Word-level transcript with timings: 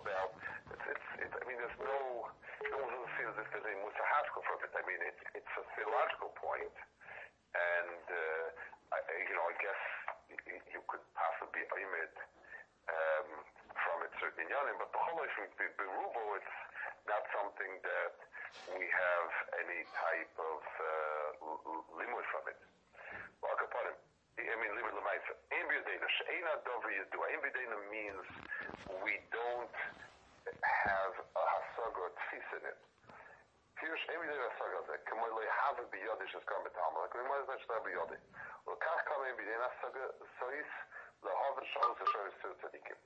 about. 0.00 0.30
It's, 0.72 0.86
it's, 0.96 1.08
it's 1.28 1.34
I 1.36 1.42
mean 1.44 1.58
there's 1.60 1.80
no 1.80 2.28
no 2.72 2.76
one 2.80 2.90
doesn't 2.92 3.14
feel 3.20 3.30
as 3.32 3.38
if 3.40 3.48
there's 3.52 3.68
a 3.68 3.74
musahafka 3.84 4.40
from 4.44 4.58
it. 4.64 4.72
I 4.72 4.82
mean 4.88 5.00
it's 5.04 5.22
it's 5.36 5.54
a 5.60 5.64
theological 5.76 6.32
point, 6.40 6.76
and 7.52 8.04
uh, 8.08 8.96
I, 8.96 8.98
you 9.28 9.34
know 9.36 9.46
I 9.46 9.56
guess 9.60 9.82
you 10.72 10.80
could 10.88 11.04
possibly 11.12 11.62
aim 11.62 11.92
it 12.00 12.16
um, 12.88 13.28
from 13.76 13.96
it 14.06 14.12
certain 14.18 14.46
inyanim, 14.46 14.76
but 14.80 14.90
whole 14.94 15.20
from 15.36 15.46
Berubo, 15.58 16.22
it's 16.38 16.56
not 17.06 17.22
something 17.34 17.72
that 17.84 18.14
we 18.76 18.84
have 18.86 19.30
any 19.62 19.84
type 19.94 20.34
of 20.38 20.62
uh, 20.64 21.28
limit 21.94 22.26
from 22.32 22.44
it. 22.50 22.60
Upon. 23.40 23.92
I 24.40 24.56
mean, 24.56 24.72
limit 24.72 24.92
lemaisa. 24.96 25.32
Ambidena, 25.52 26.08
she'ena 26.16 26.54
dover 26.64 26.92
yadu. 26.92 27.18
Ambidena 27.20 27.76
means 27.92 28.24
we 28.88 29.20
don't 29.28 29.76
have 30.64 31.14
a 31.20 31.42
hasagot 31.44 32.12
tfis 32.16 32.48
in 32.56 32.64
it. 32.64 32.78
Here's 33.76 34.02
every 34.12 34.28
day 34.28 34.36
hasagot 34.36 34.84
that 34.88 35.00
can 35.04 35.20
we 35.20 35.44
have 35.66 35.76
a 35.80 35.86
biyodi 35.92 36.24
she's 36.32 36.44
come 36.48 36.64
to 36.64 36.72
Talmud. 36.72 37.04
Like 37.04 37.14
we 37.16 37.24
might 37.28 37.44
as 37.44 37.48
well 37.48 37.60
have 37.60 37.84
a 37.84 37.88
biyodi. 37.88 38.18
Well, 38.64 38.80
kach 38.80 39.00
come 39.04 39.24
in 39.28 39.36
biyodi 39.36 39.60
hasagot 39.60 40.16
sois 40.40 40.70
the 41.20 41.32
hovet 41.32 41.66
shalom 41.76 41.92
the 42.00 42.06
show 42.08 42.24
to 42.24 42.48
tzadikim. 42.64 42.98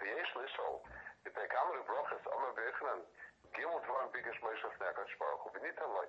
The 0.00 0.06
yesh 0.08 0.32
lishol 0.36 0.84
if 1.24 1.32
they 1.32 1.46
come 1.48 1.68
to 1.72 1.82
brachas 1.88 2.24
amar 2.28 2.52
bechanan 2.52 3.00
gimel 3.56 3.80
dvar 3.86 4.10
bigish 4.12 4.40
moishas 4.44 4.74
nekash 4.82 5.12
baruch 5.16 5.42
hu 5.46 5.48
benita 5.56 5.86
loy. 5.86 6.08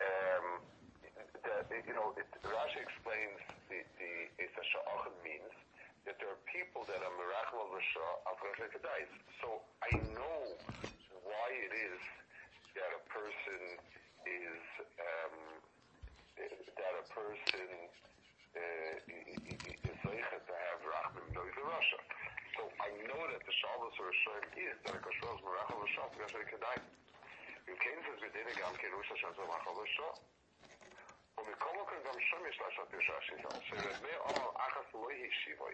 Um, 0.00 0.64
you 1.86 1.94
know, 1.94 2.12
it, 2.16 2.26
Rashi 2.44 2.80
explains 2.80 3.40
the, 3.68 3.80
the 4.00 4.12
Sha'ochin 4.40 5.16
means 5.24 5.54
that 6.08 6.16
there 6.18 6.32
are 6.32 6.42
people 6.48 6.88
that 6.88 7.00
are 7.00 7.14
Merachmal 7.16 7.68
of 7.68 8.36
Sheni 8.40 9.08
So 9.44 9.60
I 9.84 9.92
know 10.16 10.40
why 11.24 11.48
it 11.52 11.72
is 11.76 12.00
that 12.76 12.90
a 12.96 13.02
person 13.12 13.60
is, 14.24 14.62
um, 14.96 15.36
that 16.40 16.94
a 16.96 17.04
person 17.12 17.68
uh, 18.56 18.94
is 19.06 19.96
zeichet 20.02 20.42
to 20.48 20.54
have 20.54 20.78
rachmim 20.82 21.28
noiz 21.36 21.56
Russia. 21.60 22.00
So 22.56 22.66
I 22.82 22.90
know 23.06 23.20
that 23.30 23.42
the 23.44 23.54
Shabbos 23.60 23.94
or 24.00 24.08
Hashem 24.10 24.42
is 24.70 24.76
that 24.88 24.96
a 24.96 25.02
Merachal 25.44 25.84
Rashah 25.84 26.08
because 26.16 26.32
they 26.32 26.46
could 26.48 26.64
die. 27.69 27.69
אם 27.69 27.75
כן 27.77 27.99
זה 28.05 28.27
בדיני 28.27 28.53
גם 28.61 28.73
כן 28.77 28.87
ראש 28.97 29.11
השם 29.11 29.31
זה 29.37 29.45
מאכל 29.45 29.69
ראשו. 29.69 30.11
ומכל 31.37 31.73
מקום 31.81 31.99
גם 32.05 32.19
שם 32.19 32.45
יש 32.49 32.61
לעשות 32.61 32.93
יש 32.93 33.09
השיבה. 33.09 33.49
שרבי 33.61 34.15
אומר 34.15 34.49
אחס 34.55 34.93
לא 34.93 35.11
ישיבוי. 35.11 35.73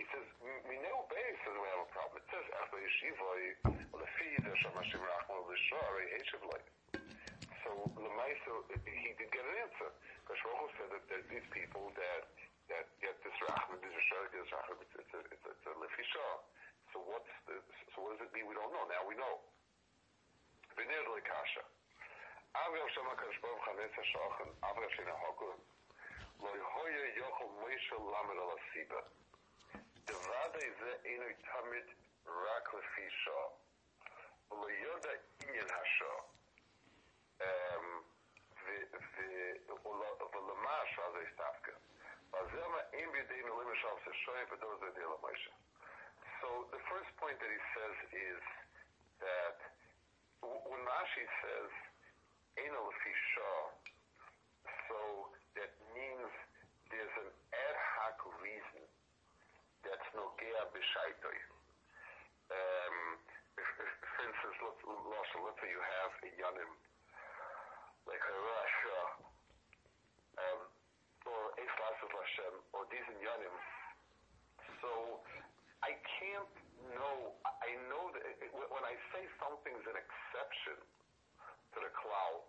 He 0.00 0.04
says, 0.12 0.24
Mineu 0.64 1.04
Beis 1.12 1.36
says 1.44 1.52
we 1.60 1.68
have 1.68 1.84
a 1.84 1.90
problem. 1.92 2.24
It 2.24 2.26
says, 2.32 2.46
Ach 2.56 2.72
Yeshivoi, 2.72 3.42
Lefi, 3.92 4.30
there's 4.40 4.56
some 4.64 4.72
Hashem 4.72 4.96
Rachman 4.96 5.44
Lishah, 5.44 5.84
Arei 5.92 6.08
Heshavloi. 6.16 6.62
So 7.60 7.70
Lemaisa, 8.00 8.52
he 8.80 9.12
did 9.20 9.28
get 9.28 9.44
an 9.44 9.56
answer. 9.60 9.92
Because 10.24 10.40
Baruch 10.40 10.72
said 10.80 10.88
that 10.96 11.04
there's 11.10 11.28
these 11.28 11.48
people 11.52 11.92
that 12.00 12.32
that 12.72 12.86
get 13.02 13.18
this 13.26 13.34
rachman, 13.44 13.82
this 13.82 13.90
rishon, 13.92 14.30
this 14.30 14.46
rachman, 14.54 14.78
it's, 14.78 14.94
it's, 14.94 15.12
a, 15.12 15.20
it's, 15.34 15.44
a, 15.44 15.52
it's 15.52 15.66
a 15.66 15.74
lefisha. 15.74 16.26
So 16.94 17.02
what's 17.02 17.34
the, 17.50 17.58
so 17.92 17.96
what 18.06 18.16
does 18.16 18.24
it 18.24 18.32
mean? 18.32 18.46
We 18.46 18.54
don't 18.54 18.70
know. 18.70 18.86
Now 18.86 19.02
we 19.04 19.18
know. 19.18 19.42
V'nir 20.76 21.04
lekasha. 21.14 21.64
Avrav 22.54 22.88
shama 22.94 23.14
kadosh 23.20 23.40
baruch 23.42 23.62
chametz 23.66 23.94
hashachan, 23.98 24.50
avrav 24.68 24.90
shena 24.96 25.14
hokun, 25.22 25.58
lo 26.42 26.50
yehoye 26.60 27.04
yochel 27.20 27.50
Moshe 27.60 27.96
lamed 28.12 28.38
al 28.44 28.50
asiba. 28.56 29.00
Devadei 30.06 30.70
ze 30.78 30.92
enu 31.12 31.30
tamid 31.46 31.88
rak 32.26 32.66
lefisha. 32.74 33.40
Lo 34.50 34.66
yoda 34.66 35.12
inyan 35.46 35.68
hasha. 35.68 36.12
Um, 37.40 38.04
ולמש 40.32 40.98
על 40.98 41.12
זה 41.12 41.18
הסתפקה. 41.28 41.72
וזה 42.32 42.68
מה 42.68 42.80
אין 42.92 43.12
בידינו 43.12 43.60
למשל 43.60 43.88
ששוי 44.04 44.44
בדור 44.44 44.76
זה 44.80 44.90
דילה 44.90 45.16
מוישה. 45.20 45.50
So 46.40 46.48
the 46.70 46.80
first 46.90 47.10
point 47.20 47.38
that 47.40 47.50
he 47.50 47.62
says 47.74 47.96
is 48.12 48.42
that 49.20 49.58
when 50.69 50.81
Rashi 50.85 51.25
says 51.41 51.71
Lefisha, 52.57 53.51
so 54.87 54.99
that 55.57 55.71
means 55.93 56.31
there's 56.89 57.15
an 57.21 57.29
ad 57.51 57.77
hoc 57.97 58.19
reason 58.41 58.83
that's 59.83 60.07
Nogea 60.17 60.63
B'Shaitoi. 60.71 61.37
Um, 62.49 62.97
for 63.55 64.21
instance, 64.25 64.57
let's, 64.61 64.81
let's 64.85 65.59
say 65.61 65.69
you 65.69 65.81
have 65.81 66.11
a 66.25 66.29
Yanim 66.39 66.71
like 68.05 68.21
a 68.21 68.35
rasha, 68.37 68.99
um, 70.37 70.61
or 71.25 71.41
Eiflas 71.57 71.99
of 72.05 72.11
Hashem, 72.13 72.53
or 72.77 72.85
these 72.93 73.07
in 73.09 73.17
Yanim. 73.17 73.55
So 74.81 74.89
I 75.81 75.97
can't 76.21 76.53
know, 76.93 77.33
I 77.45 77.71
know 77.89 78.13
that 78.13 78.23
it, 78.45 78.49
when 78.53 78.85
I 78.85 78.95
say 79.09 79.25
something's 79.41 79.85
an 79.89 79.97
exception 79.97 80.77
to 81.73 81.77
the 81.81 81.91
cloud, 81.97 82.45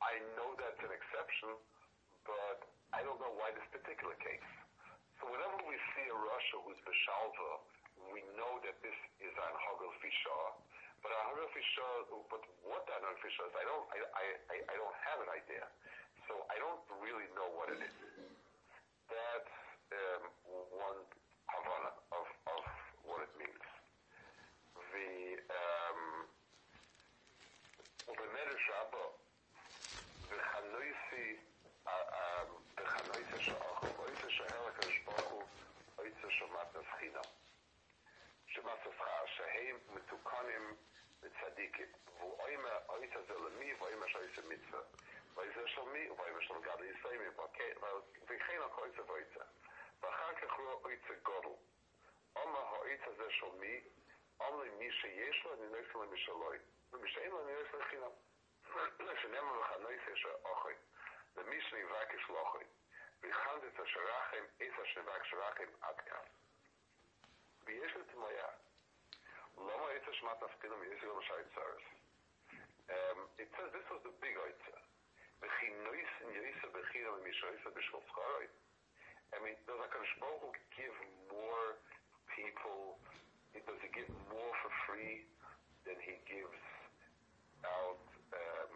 I 0.00 0.22
know 0.38 0.54
that's 0.56 0.80
but 2.26 2.58
I 2.92 3.00
don't 3.04 3.18
know 3.18 3.32
why 3.36 3.52
this 3.56 3.66
particular 3.72 4.14
case. 4.20 4.50
So 5.20 5.28
whenever 5.28 5.60
we 5.68 5.76
see 5.96 6.06
a 6.08 6.16
rasha 6.16 6.56
who's 6.64 6.80
Beshalva, 6.84 7.50
we 8.12 8.24
know 8.36 8.60
that 8.64 8.76
this 8.80 8.96
is 9.20 9.32
an 9.32 9.54
Hagel 9.56 9.92
Fishah, 10.00 10.46
but 11.00 11.12
a 11.12 11.20
hundred 11.32 11.48
fisher, 11.56 11.92
but 12.28 12.42
what 12.64 12.84
hundred 12.88 13.16
fisher 13.24 13.44
is, 13.48 13.54
I 13.56 13.64
don't, 13.64 13.84
I, 13.92 13.98
I, 14.52 14.56
I 14.68 14.74
don't 14.76 14.98
have 15.08 15.18
an 15.24 15.30
idea. 15.32 15.64
So 16.28 16.44
I 16.52 16.56
don't 16.60 16.80
really 17.00 17.28
know 17.32 17.48
what 17.56 17.72
it 17.72 17.80
is. 17.80 17.96
מי 54.79 54.91
שיש 54.91 55.45
לו, 55.45 55.53
אני 55.53 55.67
נויס 55.67 55.93
לו 55.93 56.05
משלוי. 56.11 56.57
ומי 56.93 57.09
שאין 57.11 57.31
לו, 57.31 57.43
אני 57.43 57.53
נויס 57.53 57.73
לו 57.73 57.79
חינם. 57.89 58.11
שנאמר 59.21 59.59
לך 59.59 59.71
נויס 59.81 60.01
יש 60.13 60.25
אוכי. 60.45 60.73
ומי 61.35 61.61
שנבקש 61.61 62.29
לו 62.29 62.39
אוכי. 62.39 62.65
ויחנד 63.21 63.63
את 63.63 63.79
השרחם, 63.79 64.43
איזה 64.59 64.85
שנבקש 64.85 65.33
רחם 65.33 65.67
עד 65.81 65.99
כאן. 65.99 66.25
ויש 67.65 67.95
לי 67.95 68.03
תמויה. 68.03 68.47
למה 69.57 69.73
אויצה 69.73 70.13
שמת 70.13 70.43
תפקידם, 70.43 70.83
יש 70.83 71.03
לי 71.03 71.09
גם 71.09 71.21
שי 71.21 71.33
צרס. 71.55 71.81
It 73.37 73.49
says 73.57 73.71
this 73.73 73.89
was 73.89 74.01
the 74.03 74.13
big 74.21 74.37
oitza. 74.37 74.77
וכי 75.41 75.69
נויס 75.69 76.09
נויסה 76.21 76.67
בחינם 76.67 77.13
ומי 77.13 77.33
שויסה 77.33 77.69
בשביל 77.69 78.01
שכרוי. 78.07 78.47
I 79.33 79.37
mean, 79.39 79.57
does 79.67 79.79
HaKadosh 79.83 80.15
Baruch 80.21 80.41
Hu 80.41 80.49
give 80.77 80.95
more 81.27 81.67
people, 82.35 82.95
does 83.65 83.79
he 83.81 83.89
give 83.95 84.09
more 84.29 84.53
for 84.61 84.71
free 84.85 85.25
than 85.87 85.97
he 86.03 86.15
gives 86.29 86.63
out 87.65 88.03
um, 88.35 88.75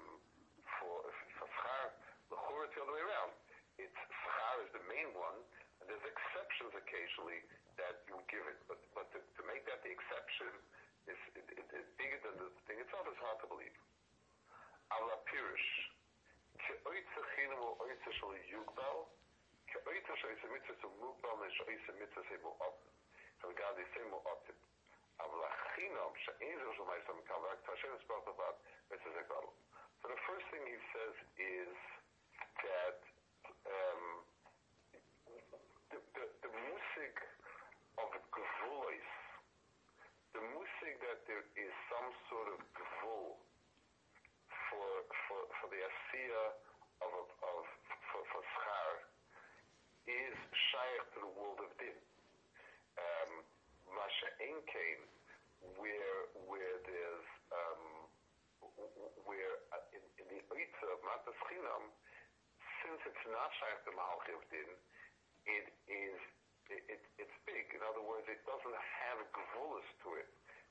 for, 0.79 0.97
for 1.37 1.47
schar? 1.47 1.85
The 2.33 2.37
Chor, 2.37 2.65
it's 2.65 2.73
the 2.77 2.81
other 2.85 2.95
way 2.95 3.03
around. 3.03 3.31
It's 3.77 3.95
schar 3.95 4.55
is 4.65 4.71
the 4.73 4.85
main 4.89 5.13
one, 5.13 5.39
and 5.81 5.85
there's 5.89 6.05
exceptions 6.05 6.73
occasionally 6.73 7.45
that 7.77 8.03
you 8.09 8.17
give 8.27 8.43
it, 8.49 8.59
but, 8.67 8.79
but 8.97 9.07
to, 9.15 9.19
to 9.21 9.41
make 9.47 9.63
that 9.69 9.79
the 9.85 9.91
exception 9.93 10.51
is 11.07 11.19
it, 11.33 11.47
it, 11.55 11.67
it, 11.73 11.85
bigger 11.95 12.19
than 12.27 12.35
the 12.37 12.49
thing 12.67 12.77
itself 12.81 13.07
is 13.07 13.17
hard 13.23 13.39
to 13.41 13.47
believe. 13.47 13.73
Ala 14.93 15.15
Pirish, 15.29 15.69
Ke'oitze 16.59 17.21
chinam 17.37 17.61
o 17.61 17.77
oitze 17.81 18.11
shal 18.19 18.35
yugbal, 18.51 19.07
כאויצה 19.71 20.15
שאיזה 20.15 20.47
מצווה 20.53 20.75
זה 20.81 20.87
מוגבל 20.99 21.29
משאיזה 21.47 21.93
מצווה 22.03 22.23
זה 22.29 22.37
מואב. 22.41 22.73
and 23.44 23.52
God 23.60 23.76
is 23.76 23.84
is 27.94 28.04
brought 28.10 28.26
about, 28.26 28.58
this 28.90 29.00
is 29.06 29.14
a 29.14 29.24
God. 29.30 29.48
So 30.02 30.10
the 30.10 30.20
first 30.28 30.44
thing 30.50 30.62
he 30.66 30.78
says 30.92 31.14
is 31.38 31.74
that 32.60 32.98
um, 33.64 34.02
the, 35.88 35.98
the, 36.18 36.24
the 36.44 36.50
musig 36.52 37.16
of 37.96 38.08
the 40.36 40.42
music 40.42 40.94
that 41.08 41.24
there 41.24 41.46
is 41.56 41.72
some 41.88 42.08
sort 42.28 42.48
of 42.52 42.58
gevul 42.74 43.40
for, 44.68 44.88
for, 45.30 45.40
for 45.62 45.66
the 45.70 45.80
asiya 45.80 46.44
of, 47.00 47.12
of, 47.40 47.62
for, 48.10 48.22
for 48.28 48.42
schar, 48.42 48.92
is 50.04 50.36
shaykh 50.52 51.04
to 51.16 51.18
the 51.24 51.32
world 51.38 51.64
of 51.64 51.70
din. 51.80 52.03
Masha 54.40 55.00
where 55.80 56.18
where 56.48 56.76
there's 56.84 57.28
um, 57.52 57.84
where 59.28 59.54
uh, 59.74 59.96
in, 59.96 60.02
in 60.20 60.26
the 60.30 60.40
Oitza 60.52 60.86
of 60.92 61.00
Matas 61.04 61.38
Chinam, 61.48 61.84
since 62.82 63.00
it's 63.04 63.24
not 63.30 63.50
shaykh 63.60 63.80
the 63.84 63.94
Malchi 63.94 64.32
of 64.36 64.42
din, 64.50 64.70
it 65.48 65.66
is 65.90 66.18
it, 66.72 66.82
it, 66.88 67.02
it's 67.20 67.36
big. 67.44 67.68
In 67.76 67.82
other 67.84 68.00
words, 68.00 68.24
it 68.30 68.40
doesn't 68.48 68.78
have 69.04 69.18
gvulas 69.36 69.88
to 70.04 70.08
it. 70.16 70.28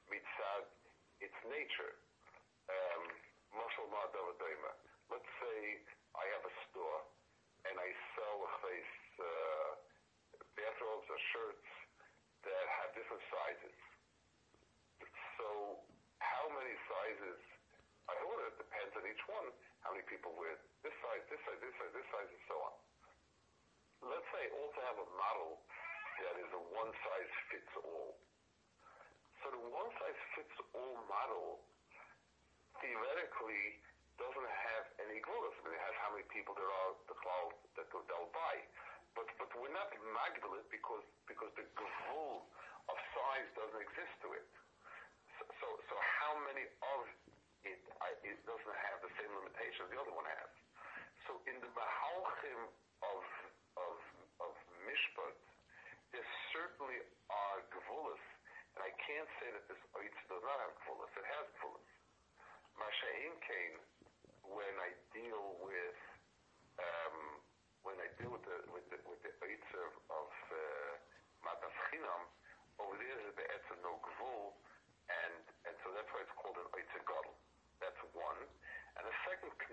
Mitzad, 0.09 0.66
its 1.21 1.38
nature. 1.45 1.94
Um, 2.68 3.04
Let's 5.13 5.30
say 5.38 5.77
I 6.18 6.25
have 6.33 6.42
a 6.42 6.54
store 6.66 7.00
and 7.69 7.77
I 7.77 7.89
sell 8.18 8.38
a 8.42 8.51
face 8.66 8.98
uh, 9.21 9.69
bathrobes 10.57 11.06
or 11.06 11.19
shirts 11.38 11.69
that 12.50 12.66
have 12.81 12.98
different 12.98 13.12
sizes. 13.31 13.78
So 15.40 15.48
how 16.20 16.46
many 16.52 16.75
sizes 16.88 17.40
I 18.08 18.20
order 18.28 18.52
depends 18.60 18.92
on 19.00 19.04
each 19.08 19.24
one. 19.31 19.48
How 19.88 19.96
many 19.96 20.04
people 20.12 20.36
wear 20.36 20.60
this 20.84 20.96
size, 21.00 21.24
this 21.31 21.40
size, 21.48 21.60
this 21.64 21.75
size, 21.80 21.94
this 21.96 22.08
size, 22.12 22.28
and 22.28 22.44
so 22.52 22.56
on. 22.60 22.75
Let's 24.12 24.28
say 24.36 24.44
also 24.60 24.80
have 24.84 25.00
a 25.00 25.08
model 25.16 25.64
that 26.20 26.36
is 26.44 26.52
a 26.52 26.62
one 26.75 26.92
size 26.92 27.31
fits 27.48 27.74
all. 27.80 28.20
So 29.40 29.56
the 29.56 29.64
one 29.72 29.90
size 30.00 30.19
fits 30.36 30.56
all 30.76 30.96
model 31.08 31.64
theoretically 32.84 33.80
doesn't 34.19 34.52
have 34.52 34.84
any 35.08 35.24
glulas. 35.24 35.56
I 35.56 35.60
mean, 35.64 35.76
it 35.80 35.84
has 35.88 35.96
how 36.04 36.12
many 36.12 36.28
people 36.28 36.52
there 36.60 36.68
are, 36.68 36.92
the 37.08 37.16
cloud 37.16 37.56
that 37.80 37.88
they'll 37.88 38.34
buy. 38.36 38.56
But 39.16 39.31
but 39.40 39.48
we're 39.56 39.72
not 39.72 39.88
magdalit 39.96 40.68
because 40.68 41.06
because 41.24 41.52
the 41.56 41.64
gvul 41.80 42.44
of 42.91 42.97
size 43.15 43.47
doesn't 43.56 43.83
exist 43.83 44.15
to 44.24 44.30
it. 44.35 44.47
So 45.39 45.44
so, 45.59 45.68
so 45.89 45.95
how 45.95 46.33
many 46.47 46.65
of 46.68 47.01
it, 47.63 47.80
it 48.27 48.38
doesn't 48.44 48.80
have 48.91 49.00
the 49.00 49.12
same 49.19 49.31
limitations 49.31 49.88
the 49.91 50.00
other 50.00 50.15
one 50.15 50.27
has. 50.27 50.51
So 51.27 51.39
in 51.47 51.56
the 51.63 51.71
mahalchim 51.71 52.62
of 53.03 53.24
of 53.80 53.95
of 54.44 54.53
mishpat, 54.83 55.39
there 56.12 56.27
certainly 56.51 57.00
are 57.31 57.59
gvulas, 57.71 58.24
and 58.75 58.81
I 58.83 58.91
can't 59.00 59.30
say 59.39 59.50
that 59.56 59.65
this 59.71 59.80
oitz 59.95 60.19
does 60.27 60.44
not 60.44 60.59
have. 60.59 60.71
Gvulas. 60.83 61.13
Masha'im 62.77 63.33
came 63.45 63.75
when 64.44 64.75
I 64.81 64.91
deal 65.13 65.57
with 65.62 66.00
um, 66.81 67.18
when 67.85 67.97
I 68.01 68.09
deal 68.19 68.33
with 68.33 68.44
the 68.44 68.57
with 68.74 68.85
the 68.91 69.00
with 69.07 69.21
the 69.24 69.33
oitz 69.45 69.69
of, 69.77 69.91
of 70.12 70.30
uh, 70.51 70.91
matas 71.45 71.75
chinam, 71.89 72.21
over 72.81 72.95
there 72.97 73.18
is 73.24 73.33
the 73.38 73.45
etz 73.45 73.68
no 73.85 73.97
gvul, 74.01 74.57
and 75.07 75.44
and 75.69 75.75
so 75.85 75.94
that's 75.95 76.09
why 76.12 76.21
it's 76.25 76.35
called 76.42 76.57
an 76.57 76.68
oitz 76.73 76.94
gadol. 77.06 77.35
That's 77.80 78.00
one. 78.15 78.42
And 78.95 79.03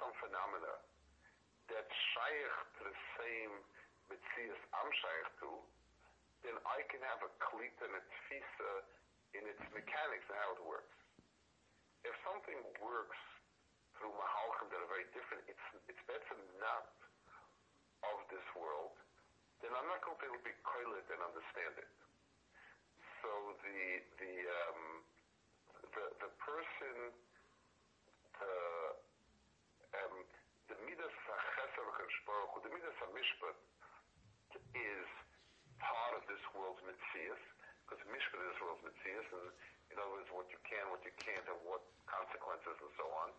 some 0.00 0.12
phenomena 0.20 0.74
that 1.72 1.86
shaykh 1.88 2.56
to 2.78 2.80
the 2.86 2.96
same 3.18 3.54
Metzias 4.12 4.60
I'm 4.76 4.90
shaykh 4.92 5.28
to, 5.44 5.50
then 6.44 6.56
I 6.68 6.84
can 6.92 7.00
have 7.08 7.24
a 7.24 7.30
klit 7.40 7.72
and 7.80 7.92
a 7.96 8.02
tfisa 8.04 8.72
in 9.32 9.42
its 9.48 9.62
mechanics 9.72 10.26
and 10.28 10.36
how 10.36 10.50
it 10.54 10.62
works. 10.68 10.96
If 12.04 12.12
something 12.20 12.60
works 12.84 13.20
through 13.96 14.12
mahalchim 14.12 14.68
that 14.68 14.80
are 14.84 14.92
very 14.92 15.08
different, 15.16 15.40
it's, 15.48 15.66
it's 15.88 16.04
better 16.04 16.36
not 16.60 16.92
of 18.04 18.20
this 18.28 18.44
world, 18.52 18.92
then 19.64 19.72
I'm 19.72 19.88
not 19.88 20.04
going 20.04 20.20
to 20.20 20.20
be 20.20 20.28
able 20.28 20.42
to 20.44 20.44
be 20.44 20.56
koilet 20.60 21.08
and 21.08 21.20
understand 21.24 21.74
it. 21.80 21.90
So 23.24 23.56
the, 23.64 23.80
the, 24.20 24.34
um, 24.44 24.82
the, 25.96 26.04
the 26.20 26.30
person, 26.44 26.96
the, 28.36 28.52
um, 30.02 30.14
the 30.70 30.76
midas 30.82 31.14
ha'chesed 31.28 31.76
the 31.76 32.72
midas 32.72 32.96
ha'mishpat 32.98 33.56
is 34.74 35.08
part 35.78 36.12
of 36.16 36.22
this 36.30 36.42
world's 36.54 36.82
mitzias, 36.86 37.42
because 37.84 38.00
mishpat 38.08 38.40
is 38.42 38.48
this 38.54 38.60
world's 38.62 38.84
mitzias, 38.86 39.26
and 39.34 39.46
in 39.92 39.96
other 40.00 40.14
words, 40.16 40.30
what 40.32 40.48
you 40.50 40.60
can, 40.64 40.82
what 40.90 41.02
you 41.04 41.14
can't, 41.20 41.44
and 41.46 41.60
what 41.66 41.82
consequences, 42.08 42.74
and 42.80 42.92
so 42.98 43.06
on. 43.22 43.30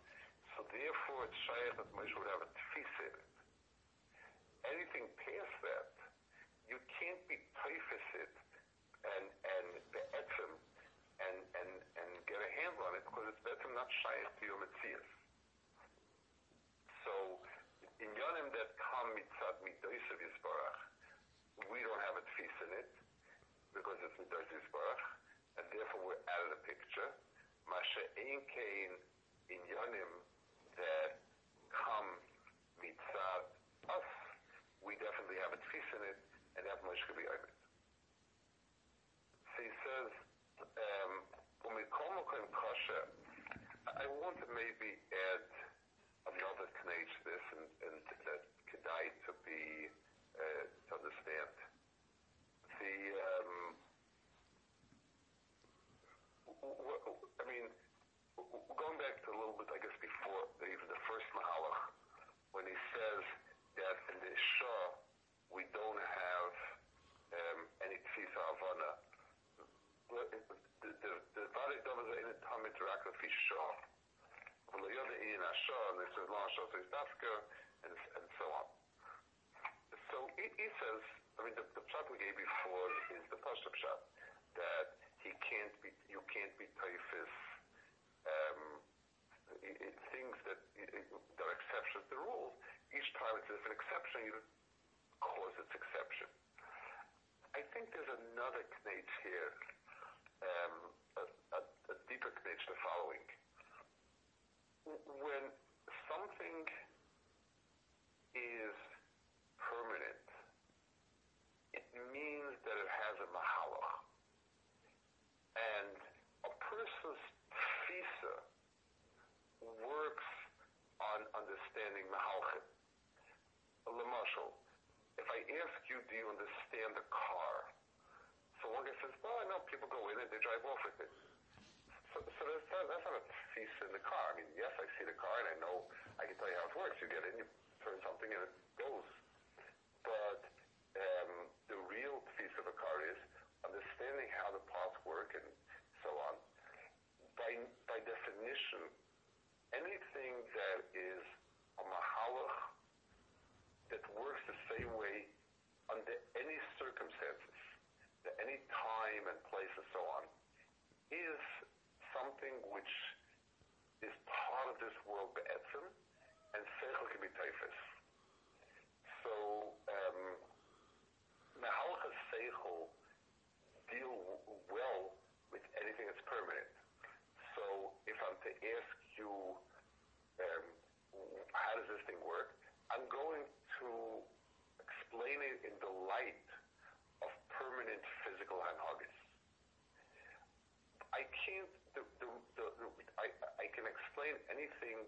So 0.55 0.63
therefore, 0.71 1.27
it's 1.27 1.39
shaykh 1.43 1.75
that 1.75 1.89
Moshe 1.97 2.13
would 2.15 2.31
have 2.31 2.43
a 2.45 2.49
tefisa 2.51 3.11
in 3.11 3.15
it. 3.19 3.29
Anything 4.71 5.05
past 5.19 5.55
that, 5.67 5.91
you 6.71 6.79
can't 6.97 7.21
be 7.27 7.37
typhus 7.59 8.07
it 8.23 8.33
and 9.05 9.25
and 9.29 9.67
the 9.93 10.01
etzim 10.17 10.51
and 11.21 11.37
and 11.61 11.71
and 12.01 12.09
get 12.25 12.39
a 12.41 12.49
handle 12.63 12.89
on 12.89 12.97
it 12.97 13.05
because 13.05 13.29
it's 13.29 13.43
better 13.45 13.69
not 13.77 13.85
shaykh 14.01 14.29
to 14.39 14.43
your 14.49 14.57
mitzias. 14.57 15.05
So 17.05 17.13
in 18.01 18.09
yonim 18.17 18.49
that 18.49 18.69
come 18.81 19.13
mitzad 19.13 19.61
midoisav 19.61 20.17
yisbarach, 20.17 20.79
we 21.69 21.77
don't 21.85 22.03
have 22.09 22.17
a 22.17 22.25
tefis 22.33 22.57
in 22.65 22.71
it 22.81 22.89
because 23.77 23.95
it's 24.01 24.17
midoisav 24.17 24.49
yisbarach, 24.49 25.03
and 25.61 25.65
therefore 25.69 26.01
we're 26.01 26.23
out 26.25 26.43
of 26.49 26.57
the 26.57 26.61
picture. 26.65 27.13
Masha 27.69 28.03
ein 28.17 28.41
in 29.53 29.61
yonim 29.69 30.11
that 30.81 31.21
come 31.69 32.09
mitzad 32.81 33.43
us, 33.85 34.09
we 34.81 34.97
definitely 34.97 35.37
have 35.45 35.53
a 35.53 35.61
tefis 35.69 35.87
in 35.95 36.01
it, 36.09 36.19
and 36.57 36.65
that 36.65 36.81
much 36.83 36.97
could 37.05 37.21
be 37.21 37.29
over. 37.29 37.49
So 39.53 39.61
he 39.61 39.71
says, 39.85 40.09
um, 40.57 41.13
I 43.95 44.05
want 44.21 44.37
to 44.37 44.47
maybe 44.53 44.91
add 45.31 45.47
another 46.29 46.67
knage 46.85 47.09
to 47.09 47.21
this, 47.25 47.45
and, 47.57 47.65
and 47.89 47.95
that 48.27 48.43
kedai 48.69 49.03
to 49.25 49.31
be 49.45 49.89
uh, 50.35 50.65
to 50.89 50.91
understand. 50.99 51.55
The 52.85 53.17
um, 53.17 53.49
I 57.41 57.43
mean, 57.49 57.65
going 58.37 58.97
back 59.01 59.25
to 59.25 59.33
a 59.33 59.37
little 59.41 59.57
bit, 59.57 59.73
I 59.73 59.81
guess 59.81 59.97
before 59.97 60.45
even 60.61 60.85
the 60.85 61.01
first 61.09 61.25
mahalach, 61.33 61.81
when 62.53 62.69
he 62.69 62.77
says 62.93 63.25
that 63.81 63.97
in 64.13 64.21
the 64.21 64.33
Shah 64.37 65.01
we 65.49 65.65
don't 65.73 65.97
have 65.97 66.53
um, 67.33 67.59
any 67.89 67.97
tfisa 68.05 68.39
avana. 68.53 69.01
The 70.85 71.41
Vare 71.41 71.81
Dovaz 71.89 72.09
in 72.21 72.27
a 72.29 72.37
Tamid 72.45 72.77
Raka 72.77 73.09
fi 73.17 73.29
Shah. 73.49 73.73
And, 77.85 77.97
and 77.97 78.25
so 78.37 78.45
on. 78.45 78.67
So 80.13 80.17
he, 80.37 80.45
he 80.53 80.67
says, 80.77 81.01
I 81.35 81.43
mean, 81.43 81.55
the, 81.59 81.65
the 81.75 81.83
pshat 81.83 82.05
we 82.07 82.17
gave 82.17 82.35
before 82.35 82.87
is 83.11 83.23
the 83.27 83.39
Pasha 83.43 83.69
pshat, 83.75 83.99
that 84.55 84.87
he 85.19 85.31
can't 85.43 85.75
be, 85.83 85.91
you 86.07 86.23
can't 86.31 86.53
be 86.55 86.65
typhus, 86.79 87.33
um, 88.25 88.79
it, 89.61 89.75
it, 89.83 89.95
things 90.15 90.35
that, 90.47 90.59
it, 90.79 90.89
that 90.89 91.43
are 91.43 91.55
exceptions 91.59 92.07
to 92.07 92.15
the 92.15 92.21
rules. 92.23 92.55
Each 92.95 93.09
time 93.19 93.35
it's 93.35 93.49
a 93.51 93.59
different 93.59 93.77
exception, 93.77 94.17
you 94.31 94.35
cause 95.19 95.53
its 95.59 95.73
exception. 95.75 96.29
I 97.55 97.63
think 97.71 97.91
there's 97.95 98.11
another 98.35 98.63
knage 98.83 99.13
here, 99.23 99.51
um, 100.43 100.75
a, 101.19 101.23
a, 101.55 101.61
a 101.63 101.95
deeper 102.11 102.31
knage, 102.43 102.63
the 102.67 102.75
following. 102.83 103.23
When 104.85 105.43
something 106.11 106.57
is 108.35 108.75
permanent, 109.57 110.19
it 110.19 110.24
means 112.25 112.57
that 112.65 112.73
it 112.73 112.89
has 112.89 113.15
a 113.21 113.29
mahalach. 113.29 113.93
And 115.55 115.93
a 116.49 116.51
person's 116.57 117.23
tfisa 117.53 118.35
works 119.85 120.29
on 121.13 121.19
understanding 121.37 122.05
mahalchim. 122.09 122.65
Lamashal, 123.85 124.49
if 125.21 125.27
I 125.29 125.39
ask 125.61 125.77
you, 125.85 126.01
do 126.09 126.13
you 126.17 126.27
understand 126.33 126.97
the 126.97 127.05
car? 127.13 127.53
So 128.59 128.73
one 128.73 128.81
guy 128.81 128.97
says, 128.97 129.13
well, 129.21 129.37
I 129.37 129.45
know 129.45 129.61
people 129.69 129.85
go 129.93 130.01
in 130.09 130.17
and 130.17 130.25
they 130.33 130.41
drive 130.41 130.65
off 130.65 130.81
with 130.81 131.05
it. 131.05 131.11
So, 132.11 132.25
so 132.25 132.41
that's, 132.49 132.69
not, 132.73 132.83
that's 132.89 133.05
not 133.05 133.21
a 133.21 133.25
piece 133.53 133.75
in 133.85 133.93
the 133.93 134.01
car. 134.01 134.25
I 134.33 134.41
mean, 134.41 134.49
yes, 134.57 134.73
I 134.81 134.89
see 134.97 135.05
the 135.05 135.15
car 135.21 135.35
and 135.45 135.47
I 135.53 135.55
know, 135.61 135.85
I 136.17 136.25
can 136.25 136.33
tell 136.41 136.49
you 136.49 136.57
how 136.57 136.65
it 136.65 136.75
works. 136.75 136.97
You 136.97 137.07
get 137.13 137.21
in, 137.29 137.37
you 137.37 137.47
turn 137.85 138.01
something 138.01 138.27
and 138.27 138.41
it 138.41 138.53
goes. 138.81 139.07
But 140.01 140.41
um, 140.95 141.31
the 141.67 141.79
real 141.91 142.23
piece 142.39 142.55
of 142.55 142.65
a 142.65 142.75
car 142.75 142.97
is 143.05 143.19
understanding 143.67 144.31
how 144.39 144.49
the 144.55 144.63
parts 144.71 144.94
work 145.05 145.31
and 145.37 145.47
so 146.03 146.09
on. 146.29 146.35
By, 147.37 147.51
by 147.87 147.97
definition, 148.03 148.83
anything 149.71 150.33
that 150.53 150.79
is 150.93 151.23
a 151.79 151.83
mahalach 151.85 152.57
that 153.93 154.03
works 154.17 154.41
the 154.49 154.57
same 154.75 154.89
way 154.97 155.29
under 155.93 156.17
any 156.35 156.57
circumstances, 156.81 157.59
at 158.25 158.33
any 158.41 158.57
time 158.73 159.23
and 159.29 159.37
place 159.53 159.69
and 159.77 159.87
so 159.93 160.01
on, 160.17 160.23
is 161.13 161.41
something 162.09 162.55
which 162.73 162.93
is 164.01 164.13
part 164.25 164.67
of 164.73 164.75
this 164.81 164.95
world 165.05 165.29
be'etzim, 165.37 165.85
and 166.57 166.61
seichel 166.81 167.07
can 167.13 167.21
be 167.21 167.31
typhus. 167.37 167.79
So, 169.21 169.33
um, 169.89 170.19
mehalcha 171.61 172.09
seichel 172.33 172.89
deal 173.89 174.15
well 174.73 175.01
with 175.53 175.65
anything 175.81 176.09
that's 176.09 176.25
permanent. 176.25 176.69
So, 177.53 177.93
if 178.09 178.17
I'm 178.25 178.37
to 178.41 178.51
ask 178.51 178.95
you, 179.17 179.31
um, 180.41 180.65
how 181.53 181.71
does 181.79 181.87
this 181.87 182.03
thing 182.09 182.19
work? 182.25 182.51
I'm 182.91 183.05
going 183.07 183.43
to 183.81 183.89
explain 184.77 185.39
it 185.41 185.57
in 185.65 185.73
the 185.81 185.91
of 187.23 187.31
permanent 187.51 188.03
physical 188.23 188.59
hanhagas. 188.61 189.17
I 191.15 191.23
can't, 191.47 191.71
the, 191.95 192.03
the, 192.19 192.27
the, 192.59 192.65
I, 193.15 193.31
I 193.59 193.65
can 193.71 193.87
explain 193.87 194.35
anything 194.51 194.99